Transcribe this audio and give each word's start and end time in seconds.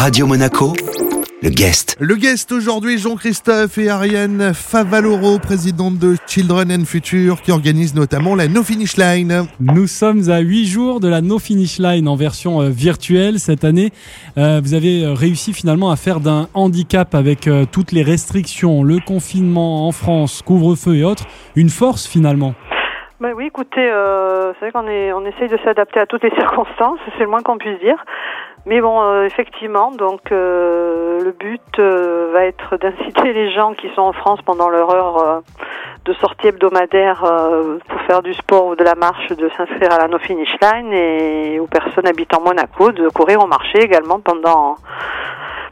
Radio 0.00 0.26
Monaco, 0.26 0.72
le 1.42 1.50
guest. 1.50 1.94
Le 2.00 2.16
guest 2.16 2.52
aujourd'hui, 2.52 2.96
Jean-Christophe 2.96 3.76
et 3.76 3.90
Ariane 3.90 4.54
Favaloro, 4.54 5.38
présidente 5.38 5.98
de 5.98 6.16
Children 6.26 6.72
and 6.72 6.84
Future, 6.86 7.42
qui 7.42 7.52
organise 7.52 7.94
notamment 7.94 8.34
la 8.34 8.48
No 8.48 8.62
Finish 8.62 8.96
Line. 8.96 9.44
Nous 9.60 9.86
sommes 9.86 10.30
à 10.30 10.38
8 10.38 10.66
jours 10.66 11.00
de 11.00 11.08
la 11.08 11.20
No 11.20 11.38
Finish 11.38 11.78
Line 11.78 12.08
en 12.08 12.16
version 12.16 12.62
euh, 12.62 12.70
virtuelle 12.70 13.38
cette 13.38 13.62
année. 13.62 13.92
Euh, 14.38 14.62
vous 14.64 14.72
avez 14.72 15.04
euh, 15.04 15.12
réussi 15.12 15.52
finalement 15.52 15.90
à 15.90 15.96
faire 15.96 16.20
d'un 16.20 16.48
handicap 16.54 17.14
avec 17.14 17.46
euh, 17.46 17.66
toutes 17.70 17.92
les 17.92 18.02
restrictions, 18.02 18.82
le 18.82 19.00
confinement 19.00 19.86
en 19.86 19.92
France, 19.92 20.40
couvre-feu 20.42 20.96
et 20.96 21.04
autres, 21.04 21.26
une 21.56 21.68
force 21.68 22.06
finalement. 22.06 22.54
Ben 23.20 23.34
oui, 23.36 23.48
écoutez, 23.48 23.86
euh, 23.86 24.54
c'est 24.54 24.70
vrai 24.70 24.72
qu'on 24.72 24.88
est, 24.88 25.12
on 25.12 25.26
essaye 25.26 25.48
de 25.48 25.58
s'adapter 25.58 26.00
à 26.00 26.06
toutes 26.06 26.22
les 26.22 26.30
circonstances, 26.36 26.98
c'est 27.18 27.24
le 27.24 27.26
moins 27.26 27.42
qu'on 27.42 27.58
puisse 27.58 27.78
dire. 27.78 28.02
Mais 28.64 28.80
bon, 28.80 29.02
euh, 29.02 29.24
effectivement, 29.24 29.90
donc 29.90 30.32
euh, 30.32 31.22
le 31.22 31.32
but 31.32 31.60
euh, 31.78 32.30
va 32.32 32.46
être 32.46 32.78
d'inciter 32.78 33.34
les 33.34 33.52
gens 33.52 33.74
qui 33.74 33.90
sont 33.94 34.00
en 34.00 34.14
France 34.14 34.40
pendant 34.46 34.70
leur 34.70 34.94
heure 34.94 35.18
euh, 35.18 35.40
de 36.06 36.14
sortie 36.14 36.46
hebdomadaire 36.46 37.22
euh, 37.24 37.76
pour 37.86 38.00
faire 38.02 38.22
du 38.22 38.32
sport 38.32 38.68
ou 38.68 38.74
de 38.74 38.84
la 38.84 38.94
marche, 38.94 39.28
de 39.28 39.50
s'inscrire 39.54 39.92
à 39.92 39.98
la 39.98 40.08
No 40.08 40.18
Finish 40.18 40.56
Line 40.62 40.90
et 40.90 41.60
aux 41.60 41.66
personnes 41.66 42.08
habitant 42.08 42.40
Monaco 42.40 42.90
de 42.90 43.10
courir 43.10 43.44
au 43.44 43.46
marché 43.46 43.80
également 43.82 44.20
pendant 44.20 44.76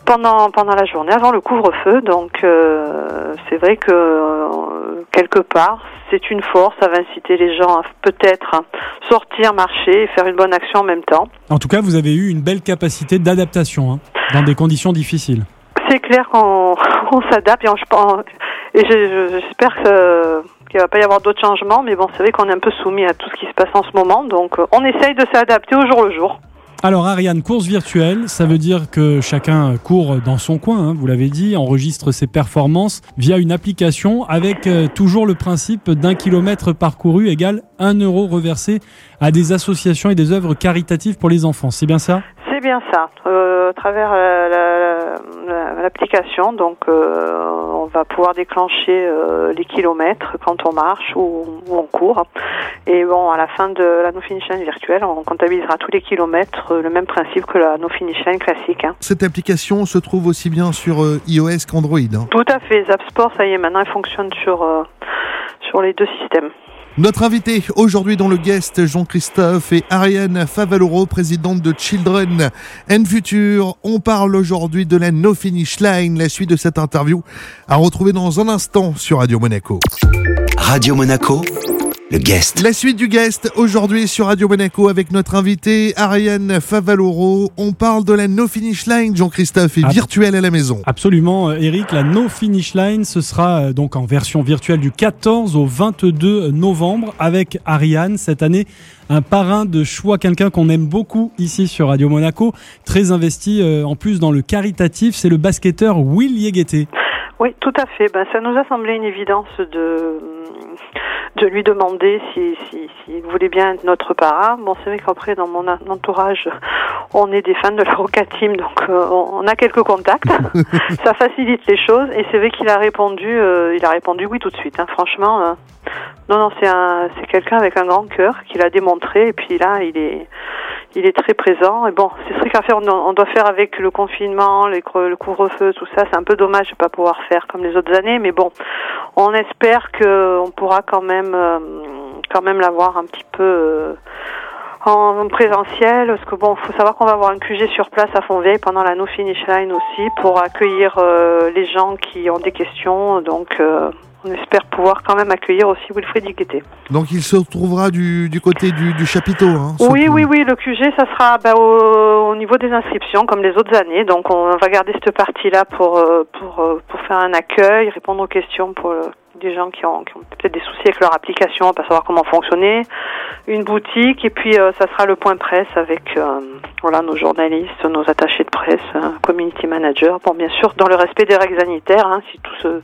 pendant 0.04 0.50
pendant 0.50 0.74
la 0.74 0.84
journée 0.84 1.12
avant 1.12 1.30
le 1.30 1.40
couvre-feu. 1.40 2.02
Donc 2.02 2.32
c'est 2.42 3.56
vrai 3.56 3.76
que 3.78 4.77
quelque 5.12 5.40
part 5.40 5.78
c'est 6.10 6.30
une 6.30 6.42
force, 6.42 6.74
ça 6.80 6.88
va 6.88 6.94
inciter 7.00 7.36
les 7.36 7.54
gens 7.58 7.80
à 7.80 7.82
peut-être 8.00 8.62
sortir, 9.10 9.52
marcher 9.52 10.04
et 10.04 10.06
faire 10.08 10.26
une 10.26 10.36
bonne 10.36 10.54
action 10.54 10.80
en 10.80 10.84
même 10.84 11.02
temps. 11.04 11.28
En 11.50 11.58
tout 11.58 11.68
cas, 11.68 11.82
vous 11.82 11.96
avez 11.96 12.14
eu 12.14 12.30
une 12.30 12.40
belle 12.40 12.62
capacité 12.62 13.18
d'adaptation 13.18 13.92
hein, 13.92 13.98
dans 14.32 14.42
des 14.42 14.54
conditions 14.54 14.92
difficiles. 14.92 15.44
C'est 15.90 15.98
clair 16.00 16.26
qu'on 16.30 16.76
on 17.12 17.20
s'adapte 17.30 17.62
et, 17.64 17.68
on, 17.68 17.76
je 17.76 17.84
pense- 17.90 18.22
et 18.74 18.80
je- 18.86 19.28
je- 19.30 19.40
j'espère 19.40 19.74
que 19.82 20.42
qu'il 20.70 20.78
va 20.80 20.88
pas 20.88 20.98
y 20.98 21.02
avoir 21.02 21.20
d'autres 21.22 21.40
changements, 21.40 21.82
mais 21.82 21.94
bon, 21.96 22.06
c'est 22.12 22.22
vrai 22.22 22.30
qu'on 22.32 22.48
est 22.48 22.52
un 22.54 22.58
peu 22.58 22.70
soumis 22.82 23.04
à 23.06 23.14
tout 23.14 23.28
ce 23.30 23.36
qui 23.40 23.46
se 23.46 23.52
passe 23.52 23.70
en 23.74 23.82
ce 23.82 23.90
moment, 23.94 24.24
donc 24.24 24.58
euh, 24.58 24.66
on 24.72 24.84
essaye 24.84 25.14
de 25.14 25.24
s'adapter 25.32 25.74
au 25.76 25.86
jour 25.86 26.04
le 26.04 26.12
jour. 26.14 26.40
Alors 26.80 27.08
Ariane, 27.08 27.42
course 27.42 27.66
virtuelle, 27.66 28.28
ça 28.28 28.46
veut 28.46 28.56
dire 28.56 28.88
que 28.88 29.20
chacun 29.20 29.76
court 29.78 30.20
dans 30.24 30.38
son 30.38 30.58
coin, 30.58 30.78
hein, 30.78 30.94
vous 30.96 31.08
l'avez 31.08 31.28
dit, 31.28 31.56
enregistre 31.56 32.12
ses 32.12 32.28
performances 32.28 33.02
via 33.16 33.36
une 33.36 33.50
application 33.50 34.24
avec 34.26 34.68
euh, 34.68 34.86
toujours 34.86 35.26
le 35.26 35.34
principe 35.34 35.90
d'un 35.90 36.14
kilomètre 36.14 36.72
parcouru 36.72 37.30
égale 37.30 37.62
un 37.80 37.94
euro 37.94 38.28
reversé 38.28 38.78
à 39.20 39.32
des 39.32 39.50
associations 39.50 40.10
et 40.10 40.14
des 40.14 40.30
œuvres 40.30 40.54
caritatives 40.54 41.16
pour 41.16 41.30
les 41.30 41.44
enfants. 41.44 41.72
C'est 41.72 41.86
bien 41.86 41.98
ça? 41.98 42.22
C'est 42.60 42.64
bien 42.64 42.82
ça, 42.92 43.08
euh, 43.28 43.70
à 43.70 43.72
travers 43.72 44.10
euh, 44.12 44.48
la- 45.46 45.74
la- 45.76 45.82
l'application, 45.82 46.52
donc 46.52 46.78
euh, 46.88 47.38
on 47.72 47.84
va 47.84 48.04
pouvoir 48.04 48.34
déclencher 48.34 49.06
euh, 49.06 49.52
les 49.52 49.64
kilomètres 49.64 50.36
quand 50.44 50.66
on 50.66 50.72
marche 50.72 51.12
ou, 51.14 51.44
ou 51.68 51.76
on 51.78 51.84
court. 51.84 52.24
Et 52.88 53.04
bon, 53.04 53.30
à 53.30 53.36
la 53.36 53.46
fin 53.46 53.68
de 53.68 53.84
la 54.02 54.10
No 54.10 54.20
Finish 54.20 54.48
Line 54.48 54.64
virtuelle, 54.64 55.04
on 55.04 55.22
comptabilisera 55.22 55.76
tous 55.78 55.92
les 55.92 56.00
kilomètres, 56.00 56.74
le 56.74 56.90
même 56.90 57.06
principe 57.06 57.46
que 57.46 57.58
la 57.58 57.78
No 57.78 57.88
Finish 57.90 58.24
Line 58.26 58.40
classique. 58.40 58.82
hein. 58.82 58.96
Cette 58.98 59.22
application 59.22 59.86
se 59.86 59.98
trouve 59.98 60.26
aussi 60.26 60.50
bien 60.50 60.72
sur 60.72 60.96
iOS 61.28 61.64
qu'Android. 61.70 62.00
hein. 62.00 62.26
Tout 62.28 62.44
à 62.52 62.58
fait. 62.58 62.82
Zapsport, 62.86 63.30
ça 63.36 63.46
y 63.46 63.52
est, 63.52 63.58
maintenant, 63.58 63.82
il 63.86 63.92
fonctionne 63.92 64.30
sur, 64.42 64.66
sur 65.60 65.80
les 65.80 65.92
deux 65.92 66.08
systèmes. 66.20 66.50
Notre 66.98 67.22
invité 67.22 67.62
aujourd'hui 67.76 68.16
dans 68.16 68.26
le 68.26 68.36
guest, 68.36 68.84
Jean-Christophe 68.84 69.72
et 69.72 69.84
Ariane 69.88 70.48
Favaloro, 70.48 71.06
présidente 71.06 71.62
de 71.62 71.72
Children 71.78 72.50
and 72.90 73.04
Future. 73.06 73.76
On 73.84 74.00
parle 74.00 74.34
aujourd'hui 74.34 74.84
de 74.84 74.96
la 74.96 75.12
No 75.12 75.32
Finish 75.32 75.78
Line, 75.78 76.18
la 76.18 76.28
suite 76.28 76.50
de 76.50 76.56
cette 76.56 76.76
interview 76.76 77.22
à 77.68 77.76
retrouver 77.76 78.10
dans 78.10 78.40
un 78.40 78.48
instant 78.48 78.96
sur 78.96 79.18
Radio 79.18 79.38
Monaco. 79.38 79.78
Radio 80.56 80.96
Monaco, 80.96 81.42
le 82.10 82.18
guest. 82.18 82.62
La 82.62 82.72
suite 82.72 82.96
du 82.96 83.06
guest 83.06 83.52
aujourd'hui 83.56 84.08
sur 84.08 84.26
Radio 84.26 84.48
Monaco 84.48 84.88
avec 84.88 85.12
notre 85.12 85.34
invité 85.34 85.92
Ariane 85.96 86.58
Favaloro. 86.60 87.50
On 87.58 87.72
parle 87.72 88.04
de 88.04 88.14
la 88.14 88.28
No 88.28 88.48
Finish 88.48 88.86
Line, 88.86 89.14
Jean-Christophe, 89.14 89.76
et 89.76 89.82
Ah. 89.84 89.88
virtuelle 89.90 90.34
à 90.34 90.40
la 90.40 90.50
maison. 90.50 90.80
Absolument, 90.86 91.50
euh, 91.50 91.58
Eric. 91.60 91.92
La 91.92 92.02
No 92.02 92.30
Finish 92.30 92.74
Line, 92.74 93.04
ce 93.04 93.20
sera 93.20 93.60
euh, 93.60 93.72
donc 93.74 93.94
en 93.94 94.06
version 94.06 94.40
virtuelle 94.42 94.80
du 94.80 94.90
14 94.90 95.54
au 95.54 95.66
22 95.66 96.50
novembre 96.50 97.14
avec 97.18 97.58
Ariane. 97.66 98.16
Cette 98.16 98.42
année, 98.42 98.64
un 99.10 99.20
parrain 99.20 99.66
de 99.66 99.84
choix, 99.84 100.16
quelqu'un 100.16 100.48
qu'on 100.48 100.70
aime 100.70 100.86
beaucoup 100.86 101.30
ici 101.38 101.68
sur 101.68 101.88
Radio 101.88 102.08
Monaco, 102.08 102.54
très 102.86 103.12
investi 103.12 103.60
euh, 103.60 103.84
en 103.84 103.96
plus 103.96 104.18
dans 104.18 104.30
le 104.32 104.40
caritatif, 104.40 105.14
c'est 105.14 105.28
le 105.28 105.36
basketteur 105.36 105.98
Will 106.00 106.32
Yeguete. 106.38 106.88
Oui, 107.38 107.50
tout 107.60 107.72
à 107.78 107.84
fait. 107.98 108.10
Ben, 108.12 108.24
ça 108.32 108.40
nous 108.40 108.56
a 108.56 108.64
semblé 108.68 108.94
une 108.94 109.04
évidence 109.04 109.46
de, 109.58 110.18
de 111.40 111.46
lui 111.46 111.62
demander 111.62 112.20
si, 112.32 112.56
si, 112.70 112.88
s'il 113.04 113.22
voulait 113.22 113.48
bien 113.48 113.72
être 113.74 113.84
notre 113.84 114.14
parrain. 114.14 114.56
Bon, 114.58 114.74
c'est 114.82 114.90
vrai 114.90 114.98
qu'après, 114.98 115.34
dans 115.34 115.46
mon 115.48 115.66
en- 115.68 115.78
entourage, 115.88 116.48
on 117.14 117.30
est 117.32 117.42
des 117.42 117.54
fans 117.54 117.70
de 117.72 117.82
la 117.82 117.92
Roca 117.94 118.24
Team, 118.38 118.56
donc 118.56 118.82
euh, 118.88 119.06
on 119.10 119.46
a 119.46 119.54
quelques 119.54 119.82
contacts. 119.82 120.28
ça 121.04 121.14
facilite 121.14 121.60
les 121.66 121.76
choses. 121.76 122.08
Et 122.16 122.24
c'est 122.30 122.38
vrai 122.38 122.50
qu'il 122.50 122.68
a 122.68 122.76
répondu, 122.78 123.26
euh, 123.28 123.76
il 123.76 123.84
a 123.84 123.90
répondu 123.90 124.26
oui 124.26 124.38
tout 124.38 124.50
de 124.50 124.56
suite. 124.56 124.78
hein. 124.80 124.86
Franchement, 124.88 125.40
euh, 125.42 125.52
non, 126.28 126.38
non, 126.38 126.50
c'est 126.60 126.68
un, 126.68 127.08
c'est 127.18 127.26
quelqu'un 127.26 127.58
avec 127.58 127.76
un 127.76 127.86
grand 127.86 128.06
cœur 128.08 128.34
qui 128.48 128.58
l'a 128.58 128.70
démontré. 128.70 129.28
Et 129.28 129.32
puis 129.32 129.58
là, 129.58 129.82
il 129.82 129.96
est, 129.96 130.26
il 130.94 131.06
est 131.06 131.16
très 131.16 131.34
présent. 131.34 131.86
Et 131.86 131.92
bon, 131.92 132.10
c'est 132.26 132.34
ce 132.34 132.48
qu'à 132.48 132.62
faire. 132.62 132.78
On, 132.78 133.12
doit 133.12 133.26
faire 133.26 133.48
avec 133.48 133.78
le 133.78 133.90
confinement, 133.90 134.66
le 134.68 135.16
couvre-feu, 135.16 135.72
tout 135.74 135.86
ça. 135.96 136.04
C'est 136.10 136.16
un 136.16 136.22
peu 136.22 136.36
dommage 136.36 136.70
de 136.70 136.76
pas 136.76 136.88
pouvoir 136.88 137.18
faire 137.28 137.46
comme 137.46 137.62
les 137.62 137.76
autres 137.76 137.94
années, 137.96 138.18
mais 138.18 138.32
bon, 138.32 138.50
on 139.16 139.32
espère 139.32 139.90
que 139.92 140.38
on 140.38 140.50
pourra 140.50 140.82
quand 140.82 141.02
même, 141.02 141.34
euh, 141.34 141.58
quand 142.32 142.42
même 142.42 142.60
l'avoir 142.60 142.96
un 142.96 143.04
petit 143.04 143.24
peu. 143.32 143.42
euh, 143.42 143.94
en 144.84 145.28
présentiel, 145.28 146.08
parce 146.08 146.24
que 146.24 146.34
bon, 146.36 146.54
faut 146.56 146.72
savoir 146.72 146.94
qu'on 146.96 147.06
va 147.06 147.12
avoir 147.12 147.30
un 147.30 147.38
QG 147.38 147.68
sur 147.74 147.90
place 147.90 148.10
à 148.14 148.22
Fontvieille 148.22 148.58
pendant 148.58 148.82
la 148.82 148.94
No 148.94 149.06
Finish 149.06 149.46
Line 149.46 149.72
aussi 149.72 150.08
pour 150.20 150.40
accueillir 150.42 150.96
euh, 150.98 151.50
les 151.50 151.66
gens 151.66 151.96
qui 151.96 152.30
ont 152.30 152.38
des 152.38 152.52
questions. 152.52 153.20
Donc, 153.20 153.48
euh, 153.60 153.90
on 154.24 154.32
espère 154.32 154.64
pouvoir 154.66 155.02
quand 155.02 155.16
même 155.16 155.30
accueillir 155.30 155.68
aussi 155.68 155.84
Wilfried 155.94 156.28
Igueté. 156.28 156.62
Donc 156.90 157.10
il 157.10 157.22
se 157.22 157.36
retrouvera 157.36 157.90
du, 157.90 158.28
du 158.28 158.40
côté 158.40 158.72
du, 158.72 158.92
du 158.94 159.06
chapiteau. 159.06 159.46
Hein, 159.46 159.76
Oui, 159.80 160.08
oui, 160.08 160.24
oui, 160.24 160.44
le 160.44 160.56
QG, 160.56 160.92
ça 160.96 161.06
sera 161.12 161.38
bah, 161.38 161.54
au, 161.54 162.30
au 162.30 162.36
niveau 162.36 162.56
des 162.56 162.70
inscriptions, 162.72 163.26
comme 163.26 163.42
les 163.42 163.52
autres 163.52 163.76
années. 163.76 164.04
Donc, 164.04 164.32
on 164.32 164.50
va 164.56 164.68
garder 164.68 164.92
cette 164.92 165.16
partie-là 165.16 165.64
pour, 165.64 165.98
euh, 165.98 166.24
pour, 166.38 166.60
euh, 166.60 166.82
pour 166.88 167.00
faire 167.02 167.18
un 167.18 167.32
accueil, 167.32 167.90
répondre 167.90 168.22
aux 168.22 168.26
questions 168.26 168.72
pour 168.72 168.90
euh, 168.90 169.02
des 169.40 169.54
gens 169.54 169.70
qui 169.70 169.84
ont, 169.86 170.04
qui 170.04 170.16
ont 170.16 170.20
peut-être 170.20 170.52
des 170.52 170.60
soucis 170.60 170.82
avec 170.84 171.00
leur 171.00 171.14
application, 171.14 171.72
pas 171.72 171.82
savoir 171.82 172.04
comment 172.04 172.24
fonctionner. 172.24 172.82
Une 173.46 173.64
boutique, 173.64 174.24
et 174.24 174.30
puis 174.30 174.58
euh, 174.58 174.72
ça 174.78 174.86
sera 174.88 175.06
le 175.06 175.16
point 175.16 175.36
presse 175.36 175.68
avec 175.76 176.16
euh, 176.16 176.40
voilà, 176.82 177.02
nos 177.02 177.16
journalistes, 177.16 177.84
nos 177.84 178.02
attachés 178.02 178.44
de 178.44 178.50
presse, 178.50 178.80
un 178.94 179.14
community 179.22 179.66
manager. 179.66 180.18
Bon, 180.24 180.34
bien 180.34 180.48
sûr, 180.50 180.74
dans 180.76 180.88
le 180.88 180.96
respect 180.96 181.24
des 181.24 181.36
règles 181.36 181.58
sanitaires, 181.58 182.06
hein, 182.06 182.20
si 182.30 182.38
tout 182.40 182.54
se... 182.62 182.80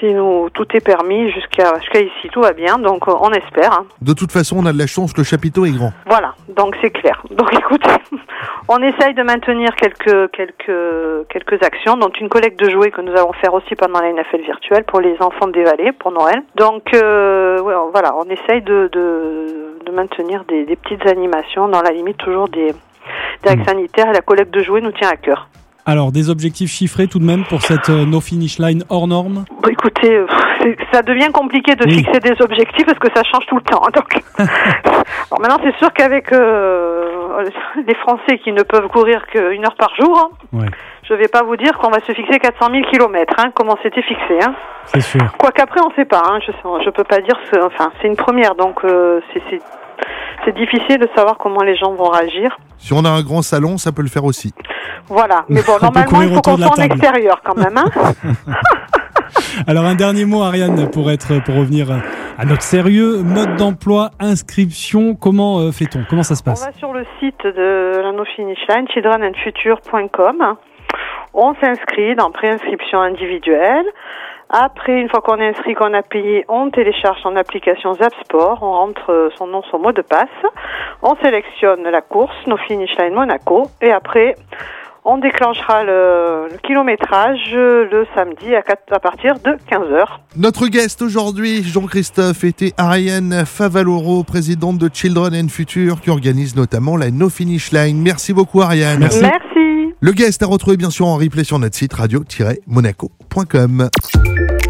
Si 0.00 0.12
nous, 0.12 0.48
tout 0.50 0.66
est 0.74 0.80
permis 0.84 1.30
jusqu'à 1.30 1.78
jusqu'à 1.80 2.00
ici, 2.00 2.28
tout 2.32 2.40
va 2.40 2.52
bien, 2.52 2.78
donc 2.78 3.06
euh, 3.08 3.12
on 3.20 3.30
espère. 3.30 3.72
hein. 3.72 3.86
De 4.00 4.12
toute 4.12 4.32
façon, 4.32 4.56
on 4.62 4.66
a 4.66 4.72
de 4.72 4.78
la 4.78 4.86
chance, 4.86 5.16
le 5.16 5.22
chapiteau 5.24 5.64
est 5.64 5.70
grand. 5.72 5.92
Voilà, 6.06 6.34
donc 6.48 6.76
c'est 6.82 6.90
clair. 6.90 7.22
Donc 7.30 7.52
écoutez, 7.54 7.90
on 8.68 8.78
essaye 8.82 9.14
de 9.14 9.22
maintenir 9.22 9.74
quelques 9.76 10.30
quelques 10.32 11.28
quelques 11.28 11.62
actions, 11.62 11.96
dont 11.96 12.10
une 12.20 12.28
collecte 12.28 12.58
de 12.60 12.70
jouets 12.70 12.90
que 12.90 13.00
nous 13.00 13.12
allons 13.12 13.32
faire 13.34 13.54
aussi 13.54 13.74
pendant 13.76 14.00
la 14.00 14.12
NFL 14.12 14.42
virtuelle 14.42 14.84
pour 14.84 15.00
les 15.00 15.16
enfants 15.20 15.48
des 15.48 15.62
vallées 15.64 15.92
pour 15.92 16.10
Noël. 16.12 16.42
Donc 16.56 16.92
euh, 16.94 17.60
ouais, 17.60 17.74
voilà, 17.92 18.14
on 18.16 18.24
essaye 18.30 18.62
de, 18.62 18.88
de, 18.92 19.78
de 19.84 19.92
maintenir 19.92 20.44
des, 20.48 20.64
des 20.64 20.76
petites 20.76 21.06
animations 21.06 21.68
dans 21.68 21.82
la 21.82 21.90
limite 21.90 22.18
toujours 22.18 22.48
des, 22.48 22.72
des 23.42 23.48
règles 23.48 23.64
sanitaires 23.64 24.08
et 24.08 24.12
la 24.12 24.20
collecte 24.22 24.52
de 24.52 24.62
jouets 24.62 24.80
nous 24.80 24.92
tient 24.92 25.08
à 25.10 25.16
cœur. 25.16 25.48
Alors, 25.86 26.12
des 26.12 26.30
objectifs 26.30 26.70
chiffrés 26.70 27.08
tout 27.08 27.18
de 27.18 27.24
même 27.24 27.44
pour 27.44 27.60
cette 27.60 27.90
euh, 27.90 28.06
No 28.06 28.20
Finish 28.20 28.58
Line 28.58 28.84
hors 28.88 29.06
norme? 29.06 29.44
Écoutez, 29.68 30.16
euh, 30.16 30.26
ça 30.92 31.02
devient 31.02 31.28
compliqué 31.32 31.74
de 31.74 31.84
Oui. 31.84 31.96
fixer 31.98 32.20
des 32.20 32.40
objectifs 32.42 32.86
parce 32.86 32.98
que 32.98 33.08
ça 33.14 33.22
change 33.22 33.44
tout 33.46 33.56
le 33.56 33.62
temps. 33.62 33.82
Donc, 33.94 34.22
alors 34.38 35.40
maintenant, 35.40 35.58
c'est 35.62 35.76
sûr 35.76 35.92
qu'avec 35.92 36.32
euh, 36.32 37.44
les 37.86 37.94
Français 37.96 38.38
qui 38.42 38.52
ne 38.52 38.62
peuvent 38.62 38.88
courir 38.88 39.26
qu'une 39.26 39.64
heure 39.66 39.76
par 39.76 39.94
jour, 40.00 40.18
hein, 40.18 40.30
Ouais, 40.58 40.66
je 41.06 41.12
vais 41.12 41.28
pas 41.28 41.42
vous 41.42 41.56
dire 41.56 41.76
qu'on 41.76 41.90
va 41.90 42.00
se 42.00 42.12
fixer 42.12 42.38
400 42.38 42.70
000 42.72 42.84
kilomètres, 42.90 43.34
hein, 43.38 43.50
comme 43.54 43.68
on 43.68 43.76
s'était 43.82 44.02
fixé. 44.02 44.38
Hein. 44.42 44.54
c'est 44.86 45.02
sûr. 45.02 45.20
Quoiqu'après, 45.36 45.80
on 45.86 45.94
sait 45.96 46.06
pas. 46.06 46.22
Hein, 46.26 46.38
je 46.46 46.52
je 46.82 46.90
peux 46.90 47.04
pas 47.04 47.18
dire. 47.20 47.36
ce- 47.52 47.60
enfin, 47.60 47.92
c'est 48.00 48.08
une 48.08 48.16
première, 48.16 48.54
donc 48.54 48.82
euh, 48.84 49.20
c'est 49.34 49.60
c'est 50.44 50.54
difficile 50.54 50.98
de 50.98 51.08
savoir 51.16 51.38
comment 51.38 51.62
les 51.62 51.76
gens 51.76 51.94
vont 51.94 52.10
réagir. 52.10 52.56
Si 52.78 52.92
on 52.92 53.04
a 53.04 53.08
un 53.08 53.22
grand 53.22 53.42
salon, 53.42 53.78
ça 53.78 53.92
peut 53.92 54.02
le 54.02 54.08
faire 54.08 54.24
aussi. 54.24 54.52
Voilà. 55.08 55.44
Mais 55.48 55.62
bon, 55.62 55.72
On 55.80 55.84
normalement, 55.84 56.22
il 56.22 56.34
faut 56.34 56.40
qu'on 56.40 56.56
soit 56.56 56.78
en 56.78 56.82
extérieur 56.82 57.40
quand 57.44 57.56
même. 57.56 57.76
Hein. 57.76 57.90
Alors 59.66 59.84
un 59.84 59.94
dernier 59.94 60.24
mot 60.24 60.42
Ariane 60.42 60.90
pour 60.90 61.10
être 61.10 61.42
pour 61.44 61.54
revenir 61.54 61.88
à 62.38 62.44
notre 62.44 62.62
sérieux. 62.62 63.22
Mode 63.22 63.56
d'emploi, 63.56 64.10
inscription, 64.20 65.14
comment 65.14 65.58
euh, 65.58 65.70
fait-on? 65.70 66.04
Comment 66.08 66.22
ça 66.22 66.34
se 66.34 66.42
On 66.42 66.50
passe 66.50 66.64
va 66.64 66.72
sur 66.72 66.92
le 66.92 67.04
site 67.20 67.42
de 67.44 68.00
la 68.02 68.12
No 68.12 68.24
Finish 68.24 68.58
Line, 68.68 68.86
childrenandfuture.com. 68.92 70.56
On 71.34 71.54
s'inscrit 71.60 72.14
dans 72.14 72.30
préinscription 72.30 73.00
individuelle. 73.00 73.86
Après, 74.56 75.00
une 75.00 75.08
fois 75.08 75.20
qu'on 75.20 75.38
est 75.38 75.48
inscrit, 75.48 75.74
qu'on 75.74 75.92
a 75.94 76.02
payé, 76.02 76.44
on 76.48 76.70
télécharge 76.70 77.20
son 77.24 77.34
application 77.34 77.92
Zap 77.94 78.12
Sport, 78.24 78.60
on 78.62 78.70
rentre 78.70 79.10
euh, 79.10 79.28
son 79.36 79.48
nom, 79.48 79.62
son 79.68 79.80
mot 79.80 79.90
de 79.90 80.00
passe, 80.00 80.28
on 81.02 81.16
sélectionne 81.16 81.82
la 81.82 82.00
course, 82.02 82.36
No 82.46 82.56
Finish 82.56 82.96
Line 82.96 83.14
Monaco, 83.14 83.66
et 83.82 83.90
après, 83.90 84.36
on 85.04 85.18
déclenchera 85.18 85.82
le, 85.82 86.46
le 86.52 86.58
kilométrage 86.58 87.52
euh, 87.52 87.88
le 87.90 88.06
samedi 88.14 88.54
à 88.54 89.00
partir 89.00 89.34
de 89.40 89.56
15h. 89.68 90.06
Notre 90.36 90.68
guest 90.68 91.02
aujourd'hui, 91.02 91.64
Jean-Christophe, 91.64 92.44
était 92.44 92.74
Ariane 92.78 93.44
Favaloro, 93.44 94.22
présidente 94.22 94.78
de 94.78 94.88
Children 94.92 95.34
and 95.34 95.48
Future, 95.48 96.00
qui 96.00 96.10
organise 96.10 96.54
notamment 96.54 96.96
la 96.96 97.10
No 97.10 97.28
Finish 97.28 97.72
Line. 97.72 98.00
Merci 98.00 98.32
beaucoup 98.32 98.62
Ariane. 98.62 99.00
Merci. 99.00 99.20
Merci. 99.20 99.94
Le 99.98 100.12
guest 100.12 100.44
à 100.44 100.46
retrouver 100.46 100.76
bien 100.76 100.90
sûr 100.90 101.06
en 101.06 101.16
replay 101.16 101.42
sur 101.42 101.58
notre 101.58 101.74
site 101.74 101.92
radio-monaco.com. 101.94 103.88